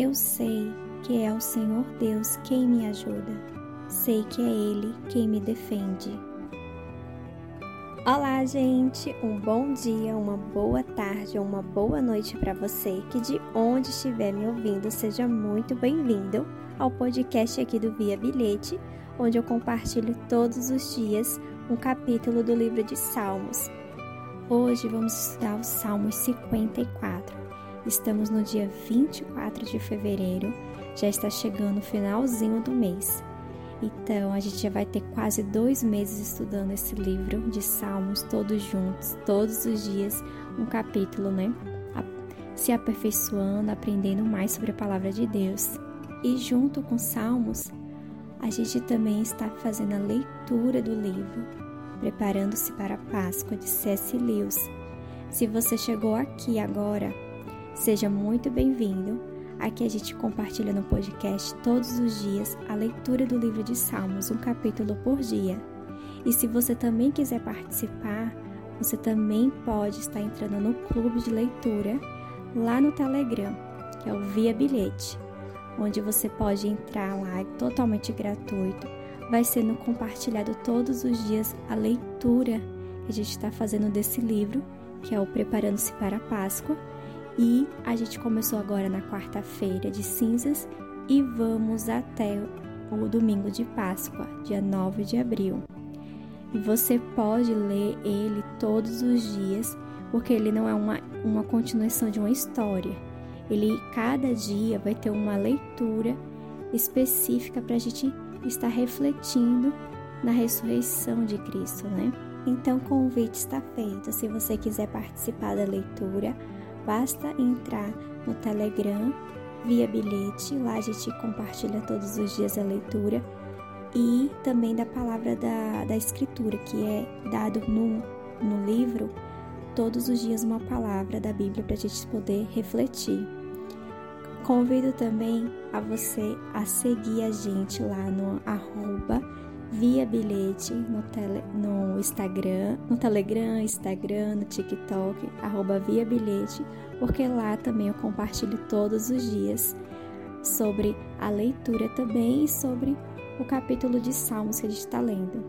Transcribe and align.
Eu 0.00 0.14
sei 0.14 0.72
que 1.02 1.24
é 1.24 1.34
o 1.34 1.40
Senhor 1.40 1.84
Deus 1.98 2.36
quem 2.44 2.68
me 2.68 2.86
ajuda. 2.86 3.32
Sei 3.88 4.22
que 4.30 4.40
é 4.40 4.48
Ele 4.48 4.94
quem 5.08 5.26
me 5.26 5.40
defende. 5.40 6.08
Olá, 8.06 8.44
gente! 8.44 9.12
Um 9.24 9.40
bom 9.40 9.72
dia, 9.72 10.16
uma 10.16 10.36
boa 10.36 10.84
tarde 10.84 11.36
ou 11.36 11.44
uma 11.44 11.62
boa 11.62 12.00
noite 12.00 12.36
para 12.36 12.54
você 12.54 13.02
que 13.10 13.20
de 13.20 13.40
onde 13.56 13.88
estiver 13.88 14.32
me 14.32 14.46
ouvindo, 14.46 14.88
seja 14.88 15.26
muito 15.26 15.74
bem-vindo 15.74 16.46
ao 16.78 16.92
podcast 16.92 17.60
aqui 17.60 17.80
do 17.80 17.92
Via 17.94 18.16
Bilhete, 18.16 18.78
onde 19.18 19.36
eu 19.36 19.42
compartilho 19.42 20.14
todos 20.28 20.70
os 20.70 20.94
dias 20.94 21.40
um 21.68 21.74
capítulo 21.74 22.44
do 22.44 22.54
livro 22.54 22.84
de 22.84 22.94
Salmos. 22.94 23.68
Hoje 24.48 24.86
vamos 24.86 25.12
estudar 25.12 25.56
o 25.58 25.64
Salmos 25.64 26.14
54. 26.14 27.36
Estamos 27.88 28.28
no 28.28 28.42
dia 28.42 28.70
24 28.86 29.64
de 29.64 29.78
fevereiro, 29.78 30.52
já 30.94 31.08
está 31.08 31.30
chegando 31.30 31.78
o 31.78 31.82
finalzinho 31.82 32.60
do 32.60 32.70
mês. 32.70 33.24
Então 33.82 34.30
a 34.34 34.40
gente 34.40 34.58
já 34.58 34.68
vai 34.68 34.84
ter 34.84 35.00
quase 35.14 35.42
dois 35.42 35.82
meses 35.82 36.32
estudando 36.32 36.72
esse 36.72 36.94
livro 36.94 37.40
de 37.48 37.62
Salmos, 37.62 38.22
todos 38.24 38.60
juntos, 38.60 39.16
todos 39.24 39.64
os 39.64 39.90
dias, 39.90 40.22
um 40.58 40.66
capítulo, 40.66 41.30
né? 41.30 41.50
Se 42.54 42.72
aperfeiçoando, 42.72 43.70
aprendendo 43.70 44.22
mais 44.22 44.50
sobre 44.50 44.72
a 44.72 44.74
palavra 44.74 45.10
de 45.10 45.26
Deus. 45.26 45.78
E 46.22 46.36
junto 46.36 46.82
com 46.82 46.98
Salmos, 46.98 47.72
a 48.40 48.50
gente 48.50 48.82
também 48.82 49.22
está 49.22 49.48
fazendo 49.48 49.94
a 49.94 49.98
leitura 49.98 50.82
do 50.82 50.94
livro, 50.94 51.42
preparando-se 52.00 52.70
para 52.72 52.96
a 52.96 53.10
Páscoa 53.10 53.56
de 53.56 53.66
C.S. 53.66 54.14
Lewis. 54.14 54.58
Se 55.30 55.46
você 55.46 55.78
chegou 55.78 56.14
aqui 56.14 56.58
agora, 56.58 57.14
seja 57.78 58.08
muito 58.08 58.50
bem-vindo. 58.50 59.20
Aqui 59.58 59.84
a 59.84 59.90
gente 59.90 60.14
compartilha 60.14 60.72
no 60.72 60.82
podcast 60.84 61.54
todos 61.56 61.98
os 61.98 62.22
dias 62.22 62.56
a 62.68 62.74
leitura 62.74 63.26
do 63.26 63.38
livro 63.38 63.62
de 63.62 63.76
Salmos, 63.76 64.30
um 64.30 64.36
capítulo 64.36 64.96
por 65.02 65.18
dia. 65.18 65.60
E 66.24 66.32
se 66.32 66.46
você 66.46 66.74
também 66.74 67.10
quiser 67.10 67.40
participar, 67.40 68.34
você 68.78 68.96
também 68.96 69.50
pode 69.64 69.98
estar 69.98 70.20
entrando 70.20 70.60
no 70.60 70.74
clube 70.88 71.20
de 71.20 71.30
leitura 71.30 71.98
lá 72.54 72.80
no 72.80 72.92
Telegram, 72.92 73.56
que 74.02 74.08
é 74.08 74.12
o 74.12 74.20
Via 74.20 74.52
Bilhete 74.52 75.18
onde 75.78 76.00
você 76.00 76.28
pode 76.28 76.66
entrar 76.66 77.14
lá, 77.14 77.40
é 77.40 77.44
totalmente 77.58 78.12
gratuito. 78.12 78.86
Vai 79.30 79.44
sendo 79.44 79.74
compartilhado 79.74 80.54
todos 80.64 81.04
os 81.04 81.26
dias 81.28 81.54
a 81.68 81.74
leitura 81.74 82.60
que 83.04 83.10
a 83.10 83.12
gente 83.12 83.30
está 83.30 83.50
fazendo 83.50 83.90
desse 83.90 84.20
livro, 84.20 84.62
que 85.02 85.14
é 85.14 85.20
o 85.20 85.26
Preparando-se 85.26 85.92
para 85.94 86.16
a 86.16 86.20
Páscoa. 86.20 86.76
E 87.38 87.66
a 87.84 87.94
gente 87.94 88.18
começou 88.18 88.58
agora 88.58 88.88
na 88.88 89.00
quarta-feira 89.02 89.90
de 89.90 90.02
cinzas 90.02 90.68
e 91.08 91.22
vamos 91.22 91.88
até 91.88 92.42
o 92.90 93.08
domingo 93.08 93.50
de 93.50 93.64
Páscoa, 93.64 94.26
dia 94.44 94.60
9 94.60 95.04
de 95.04 95.18
abril. 95.18 95.62
E 96.52 96.58
você 96.58 96.98
pode 97.14 97.54
ler 97.54 97.96
ele 98.04 98.42
todos 98.58 99.02
os 99.02 99.36
dias, 99.36 99.78
porque 100.10 100.32
ele 100.32 100.50
não 100.50 100.68
é 100.68 100.74
uma, 100.74 100.98
uma 101.24 101.44
continuação 101.44 102.10
de 102.10 102.18
uma 102.18 102.30
história 102.30 102.96
ele 103.50 103.80
cada 103.94 104.34
dia 104.34 104.78
vai 104.78 104.94
ter 104.94 105.10
uma 105.10 105.36
leitura 105.36 106.16
específica 106.72 107.62
para 107.62 107.76
a 107.76 107.78
gente 107.78 108.12
estar 108.44 108.68
refletindo 108.68 109.72
na 110.22 110.32
ressurreição 110.32 111.24
de 111.24 111.38
Cristo, 111.38 111.86
né? 111.88 112.12
Então, 112.46 112.78
o 112.78 112.80
convite 112.80 113.34
está 113.34 113.60
feito. 113.74 114.12
Se 114.12 114.28
você 114.28 114.56
quiser 114.56 114.88
participar 114.88 115.56
da 115.56 115.64
leitura, 115.64 116.36
basta 116.86 117.28
entrar 117.38 117.90
no 118.26 118.34
Telegram 118.34 119.12
via 119.64 119.86
bilhete. 119.86 120.54
Lá 120.56 120.74
a 120.74 120.80
gente 120.80 121.10
compartilha 121.20 121.80
todos 121.82 122.16
os 122.18 122.36
dias 122.36 122.58
a 122.58 122.62
leitura 122.62 123.22
e 123.94 124.30
também 124.44 124.74
da 124.74 124.86
palavra 124.86 125.34
da, 125.36 125.84
da 125.84 125.96
Escritura, 125.96 126.58
que 126.58 126.84
é 126.84 127.06
dado 127.30 127.60
no, 127.68 128.02
no 128.42 128.66
livro 128.66 129.10
todos 129.74 130.08
os 130.08 130.20
dias 130.20 130.42
uma 130.42 130.60
palavra 130.60 131.20
da 131.20 131.32
Bíblia 131.32 131.62
para 131.62 131.74
a 131.74 131.78
gente 131.78 132.06
poder 132.08 132.46
refletir. 132.50 133.26
Convido 134.44 134.92
também 134.92 135.52
a 135.72 135.80
você 135.80 136.36
a 136.54 136.64
seguir 136.64 137.22
a 137.22 137.30
gente 137.30 137.82
lá 137.82 138.10
no 138.10 138.40
arroba 138.44 139.20
via 139.72 140.06
bilhete 140.06 140.72
no, 140.72 141.02
tele, 141.02 141.42
no 141.54 141.98
Instagram, 141.98 142.78
no 142.88 142.96
Telegram, 142.96 143.60
Instagram, 143.60 144.36
no 144.36 144.44
TikTok, 144.44 145.28
arroba 145.42 145.78
via 145.78 146.04
bilhete, 146.04 146.64
porque 146.98 147.26
lá 147.28 147.56
também 147.56 147.88
eu 147.88 147.94
compartilho 147.94 148.58
todos 148.68 149.10
os 149.10 149.30
dias 149.30 149.76
sobre 150.42 150.96
a 151.20 151.28
leitura 151.28 151.88
também 151.90 152.44
e 152.44 152.48
sobre 152.48 152.96
o 153.38 153.44
capítulo 153.44 154.00
de 154.00 154.12
Salmos 154.12 154.60
que 154.60 154.66
a 154.66 154.70
gente 154.70 154.80
está 154.80 155.00
lendo. 155.00 155.44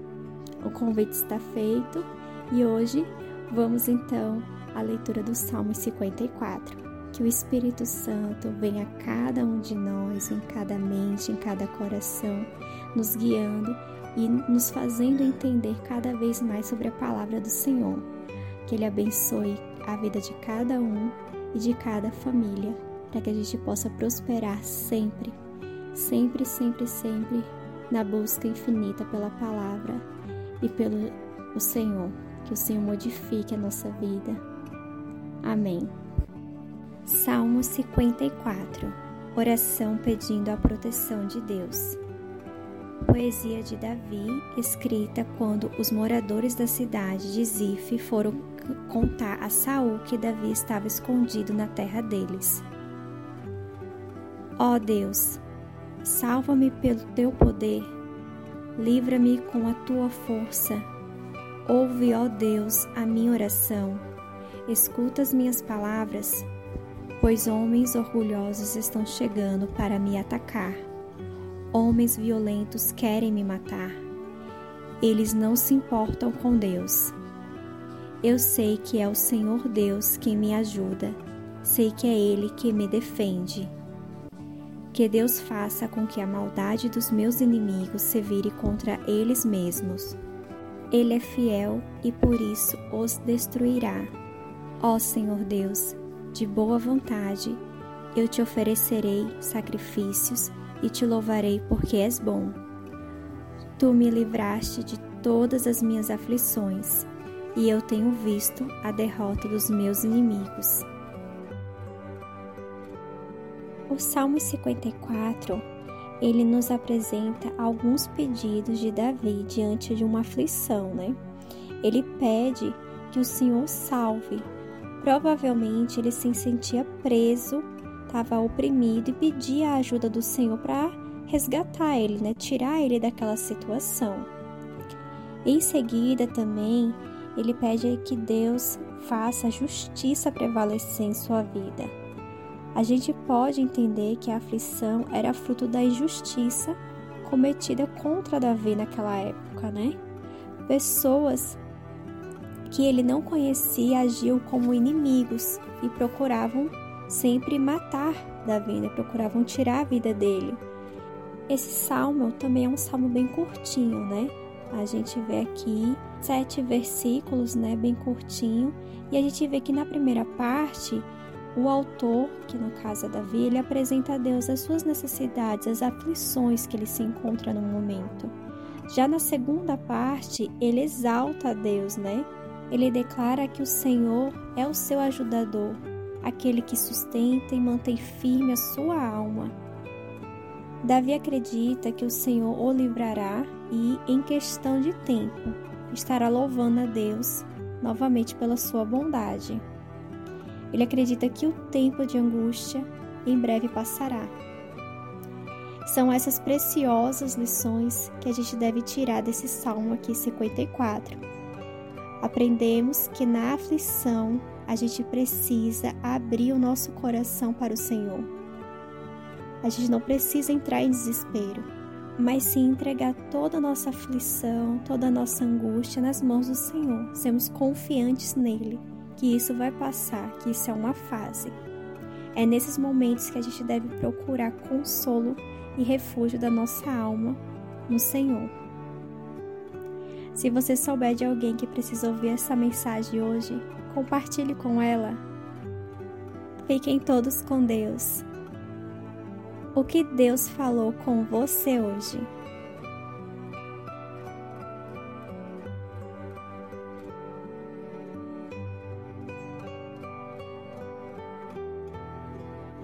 O 0.65 0.69
convite 0.69 1.11
está 1.11 1.39
feito 1.39 2.03
e 2.51 2.65
hoje 2.65 3.05
vamos 3.51 3.87
então 3.87 4.43
à 4.75 4.81
leitura 4.81 5.23
do 5.23 5.33
Salmo 5.33 5.73
54. 5.73 6.89
Que 7.11 7.23
o 7.23 7.25
Espírito 7.25 7.85
Santo 7.87 8.49
venha 8.59 8.83
a 8.83 9.03
cada 9.03 9.43
um 9.43 9.59
de 9.59 9.73
nós, 9.73 10.29
em 10.29 10.39
cada 10.41 10.77
mente, 10.77 11.31
em 11.31 11.35
cada 11.35 11.65
coração, 11.65 12.45
nos 12.95 13.15
guiando 13.15 13.75
e 14.19 14.27
nos 14.27 14.69
fazendo 14.69 15.23
entender 15.23 15.75
cada 15.83 16.13
vez 16.17 16.41
mais 16.41 16.65
sobre 16.65 16.89
a 16.89 16.91
palavra 16.91 17.39
do 17.39 17.47
Senhor. 17.47 17.97
Que 18.67 18.75
Ele 18.75 18.85
abençoe 18.85 19.57
a 19.87 19.95
vida 19.95 20.19
de 20.19 20.33
cada 20.41 20.79
um 20.79 21.09
e 21.55 21.59
de 21.59 21.73
cada 21.75 22.11
família, 22.11 22.75
para 23.11 23.21
que 23.21 23.29
a 23.29 23.33
gente 23.33 23.57
possa 23.59 23.89
prosperar 23.91 24.61
sempre, 24.61 25.33
sempre, 25.93 26.45
sempre, 26.45 26.85
sempre 26.85 27.43
na 27.89 28.03
busca 28.03 28.47
infinita 28.47 29.05
pela 29.05 29.29
palavra 29.31 29.95
e 30.61 30.67
pelo 30.67 31.11
o 31.55 31.59
Senhor. 31.59 32.11
Que 32.43 32.53
o 32.53 32.57
Senhor 32.57 32.81
modifique 32.81 33.55
a 33.55 33.57
nossa 33.57 33.89
vida. 33.91 34.35
Amém. 35.43 35.89
Salmo 37.05 37.63
54 37.63 39.09
Oração 39.35 39.97
pedindo 39.97 40.49
a 40.49 40.57
proteção 40.57 41.25
de 41.25 41.39
Deus. 41.41 41.97
Poesia 43.05 43.63
de 43.63 43.75
Davi, 43.75 44.27
escrita 44.57 45.25
quando 45.37 45.71
os 45.79 45.91
moradores 45.91 46.55
da 46.55 46.67
cidade 46.67 47.33
de 47.33 47.43
Zif 47.45 47.97
foram 47.97 48.33
contar 48.89 49.41
a 49.41 49.49
Saul 49.49 49.99
que 49.99 50.17
Davi 50.17 50.51
estava 50.51 50.87
escondido 50.87 51.53
na 51.53 51.67
terra 51.67 52.01
deles. 52.01 52.63
Ó 54.57 54.77
Deus, 54.77 55.39
salva-me 56.03 56.69
pelo 56.69 57.03
teu 57.15 57.31
poder, 57.31 57.83
livra-me 58.77 59.39
com 59.51 59.67
a 59.67 59.73
tua 59.85 60.09
força. 60.09 60.75
Ouve, 61.67 62.13
ó 62.13 62.27
Deus, 62.27 62.85
a 62.95 63.05
minha 63.05 63.31
oração. 63.31 63.99
Escuta 64.67 65.21
as 65.21 65.33
minhas 65.33 65.61
palavras 65.61 66.45
pois 67.21 67.47
homens 67.47 67.95
orgulhosos 67.95 68.75
estão 68.75 69.05
chegando 69.05 69.67
para 69.67 69.99
me 69.99 70.17
atacar. 70.17 70.73
Homens 71.71 72.17
violentos 72.17 72.91
querem 72.91 73.31
me 73.31 73.43
matar. 73.43 73.91
Eles 75.03 75.35
não 75.35 75.55
se 75.55 75.75
importam 75.75 76.31
com 76.31 76.57
Deus. 76.57 77.13
Eu 78.23 78.39
sei 78.39 78.77
que 78.77 78.99
é 78.99 79.07
o 79.07 79.13
Senhor 79.13 79.67
Deus 79.67 80.17
quem 80.17 80.35
me 80.35 80.51
ajuda, 80.55 81.13
sei 81.61 81.91
que 81.91 82.07
é 82.07 82.17
Ele 82.17 82.49
que 82.49 82.73
me 82.73 82.87
defende. 82.87 83.69
Que 84.91 85.07
Deus 85.07 85.39
faça 85.39 85.87
com 85.87 86.07
que 86.07 86.19
a 86.19 86.25
maldade 86.25 86.89
dos 86.89 87.11
meus 87.11 87.39
inimigos 87.39 88.01
se 88.01 88.19
vire 88.19 88.49
contra 88.49 88.99
eles 89.07 89.45
mesmos. 89.45 90.17
Ele 90.91 91.13
é 91.13 91.19
fiel 91.19 91.83
e 92.03 92.11
por 92.11 92.41
isso 92.41 92.75
os 92.91 93.17
destruirá. 93.17 94.07
Ó 94.81 94.97
Senhor 94.97 95.45
Deus, 95.45 95.95
de 96.33 96.47
boa 96.47 96.79
vontade, 96.79 97.55
eu 98.15 98.27
te 98.27 98.41
oferecerei 98.41 99.27
sacrifícios 99.39 100.51
e 100.81 100.89
te 100.89 101.05
louvarei 101.05 101.61
porque 101.67 101.97
és 101.97 102.19
bom. 102.19 102.51
Tu 103.77 103.93
me 103.93 104.09
livraste 104.09 104.83
de 104.83 104.99
todas 105.21 105.67
as 105.67 105.81
minhas 105.81 106.09
aflições, 106.09 107.05
e 107.55 107.69
eu 107.69 107.81
tenho 107.81 108.11
visto 108.11 108.65
a 108.83 108.91
derrota 108.91 109.47
dos 109.47 109.69
meus 109.69 110.03
inimigos. 110.03 110.81
O 113.89 113.97
Salmo 113.97 114.39
54, 114.39 115.61
ele 116.21 116.43
nos 116.43 116.69
apresenta 116.69 117.51
alguns 117.57 118.07
pedidos 118.07 118.79
de 118.79 118.91
Davi 118.91 119.43
diante 119.47 119.95
de 119.95 120.03
uma 120.03 120.21
aflição, 120.21 120.93
né? 120.93 121.15
Ele 121.83 122.03
pede 122.19 122.73
que 123.11 123.19
o 123.19 123.25
Senhor 123.25 123.67
salve 123.67 124.41
Provavelmente 125.01 125.99
ele 125.99 126.11
se 126.11 126.33
sentia 126.33 126.85
preso, 127.01 127.63
estava 128.09 128.39
oprimido 128.39 129.09
e 129.09 129.13
pedia 129.13 129.69
a 129.69 129.75
ajuda 129.75 130.09
do 130.09 130.21
Senhor 130.21 130.57
para 130.57 130.91
resgatar 131.27 131.97
ele, 131.97 132.17
né? 132.21 132.33
tirar 132.33 132.81
ele 132.81 132.99
daquela 132.99 133.37
situação. 133.37 134.25
Em 135.45 135.61
seguida, 135.61 136.25
também, 136.25 136.93
ele 137.37 137.53
pede 137.53 137.99
que 138.03 138.15
Deus 138.15 138.79
faça 139.01 139.47
a 139.47 139.51
justiça 139.51 140.31
prevalecer 140.31 141.05
em 141.05 141.13
sua 141.13 141.43
vida. 141.43 141.89
a 142.75 142.83
gente 142.83 143.13
pode 143.25 143.61
entender 143.61 144.15
que 144.17 144.31
a 144.31 144.37
aflição 144.37 145.05
era 145.11 145.33
fruto 145.33 145.67
da 145.67 145.81
injustiça 145.81 146.75
cometida 147.29 147.87
contra 148.01 148.39
Davi 148.39 148.75
naquela 148.75 149.15
época, 149.17 149.71
né? 149.71 149.97
Pessoas 150.67 151.57
que 152.71 152.85
ele 152.85 153.01
não 153.01 153.21
conhecia 153.21 154.01
agiam 154.01 154.39
como 154.39 154.73
inimigos 154.73 155.59
e 155.81 155.89
procuravam 155.89 156.69
sempre 157.09 157.59
matar 157.59 158.13
Davi, 158.45 158.79
né? 158.79 158.87
procuravam 158.89 159.43
tirar 159.43 159.81
a 159.81 159.83
vida 159.83 160.13
dele. 160.13 160.55
Esse 161.49 161.71
salmo 161.71 162.31
também 162.33 162.65
é 162.65 162.69
um 162.69 162.77
salmo 162.77 163.09
bem 163.09 163.27
curtinho, 163.27 164.05
né? 164.05 164.29
A 164.71 164.85
gente 164.85 165.19
vê 165.21 165.41
aqui 165.41 165.95
sete 166.21 166.61
versículos, 166.61 167.55
né, 167.55 167.75
bem 167.75 167.95
curtinho, 167.95 168.73
e 169.11 169.17
a 169.17 169.21
gente 169.21 169.47
vê 169.47 169.59
que 169.59 169.73
na 169.73 169.83
primeira 169.83 170.23
parte 170.23 171.01
o 171.57 171.67
autor, 171.67 172.29
que 172.47 172.55
no 172.55 172.69
caso 172.83 173.07
é 173.07 173.09
Davi, 173.09 173.45
ele 173.45 173.57
apresenta 173.57 174.13
a 174.13 174.17
Deus 174.19 174.47
as 174.47 174.59
suas 174.59 174.83
necessidades, 174.83 175.67
as 175.67 175.81
aflições 175.81 176.67
que 176.67 176.77
ele 176.77 176.85
se 176.85 177.01
encontra 177.01 177.51
no 177.51 177.61
momento. 177.61 178.29
Já 178.93 179.07
na 179.07 179.17
segunda 179.17 179.75
parte, 179.75 180.49
ele 180.61 180.81
exalta 180.81 181.49
a 181.49 181.53
Deus, 181.53 181.97
né? 181.97 182.23
Ele 182.71 182.91
declara 182.91 183.47
que 183.47 183.63
o 183.63 183.65
Senhor 183.65 184.31
é 184.55 184.67
o 184.67 184.73
seu 184.73 184.99
ajudador, 184.99 185.75
aquele 186.23 186.61
que 186.61 186.77
sustenta 186.77 187.55
e 187.55 187.59
mantém 187.59 187.97
firme 187.97 188.53
a 188.53 188.57
sua 188.57 189.01
alma. 189.01 189.51
Davi 190.83 191.13
acredita 191.13 191.91
que 191.91 192.05
o 192.05 192.09
Senhor 192.09 192.57
o 192.57 192.71
livrará 192.71 193.45
e, 193.71 193.99
em 194.07 194.21
questão 194.21 194.79
de 194.79 194.93
tempo, 195.03 195.53
estará 195.93 196.29
louvando 196.29 196.81
a 196.81 196.85
Deus 196.85 197.45
novamente 197.81 198.35
pela 198.35 198.57
sua 198.57 198.85
bondade. 198.85 199.61
Ele 200.71 200.83
acredita 200.83 201.27
que 201.27 201.45
o 201.45 201.51
tempo 201.71 202.05
de 202.05 202.17
angústia 202.17 202.85
em 203.25 203.37
breve 203.37 203.67
passará. 203.67 204.27
São 205.87 206.11
essas 206.11 206.39
preciosas 206.39 207.33
lições 207.33 208.11
que 208.21 208.29
a 208.29 208.31
gente 208.31 208.55
deve 208.55 208.81
tirar 208.81 209.21
desse 209.21 209.47
salmo 209.47 209.93
aqui 209.93 210.13
54. 210.13 211.38
Aprendemos 212.21 213.07
que 213.13 213.25
na 213.25 213.53
aflição 213.53 214.41
a 214.67 214.75
gente 214.75 215.03
precisa 215.03 215.93
abrir 216.03 216.51
o 216.51 216.59
nosso 216.59 216.91
coração 216.91 217.53
para 217.53 217.73
o 217.73 217.77
Senhor. 217.77 218.23
A 219.63 219.69
gente 219.69 219.89
não 219.89 219.99
precisa 219.99 220.51
entrar 220.51 220.81
em 220.81 220.91
desespero, 220.91 221.63
mas 222.17 222.43
sim 222.43 222.69
entregar 222.69 223.13
toda 223.31 223.57
a 223.57 223.61
nossa 223.61 223.89
aflição, 223.89 224.79
toda 224.85 225.07
a 225.07 225.11
nossa 225.11 225.43
angústia 225.43 226.01
nas 226.01 226.21
mãos 226.21 226.47
do 226.47 226.55
Senhor. 226.55 227.15
Sermos 227.15 227.49
confiantes 227.49 228.35
nele 228.35 228.79
que 229.15 229.35
isso 229.35 229.53
vai 229.53 229.71
passar, 229.71 230.29
que 230.39 230.51
isso 230.51 230.69
é 230.69 230.73
uma 230.73 230.93
fase. 230.93 231.51
É 232.35 232.45
nesses 232.45 232.77
momentos 232.77 233.29
que 233.29 233.37
a 233.37 233.41
gente 233.41 233.63
deve 233.63 233.87
procurar 233.97 234.51
consolo 234.51 235.35
e 235.77 235.83
refúgio 235.83 236.39
da 236.39 236.49
nossa 236.49 236.89
alma 236.91 237.35
no 237.89 237.99
Senhor. 237.99 238.49
Se 240.39 240.49
você 240.49 240.73
souber 240.73 241.15
de 241.15 241.25
alguém 241.25 241.53
que 241.53 241.67
precisa 241.67 242.07
ouvir 242.07 242.29
essa 242.29 242.55
mensagem 242.55 243.21
hoje, 243.21 243.61
compartilhe 243.93 244.55
com 244.55 244.81
ela. 244.81 245.11
Fiquem 246.65 246.97
todos 246.97 247.41
com 247.41 247.65
Deus. 247.65 248.23
O 249.75 249.83
que 249.83 250.01
Deus 250.01 250.47
falou 250.47 250.93
com 250.93 251.25
você 251.25 251.81
hoje? 251.81 252.25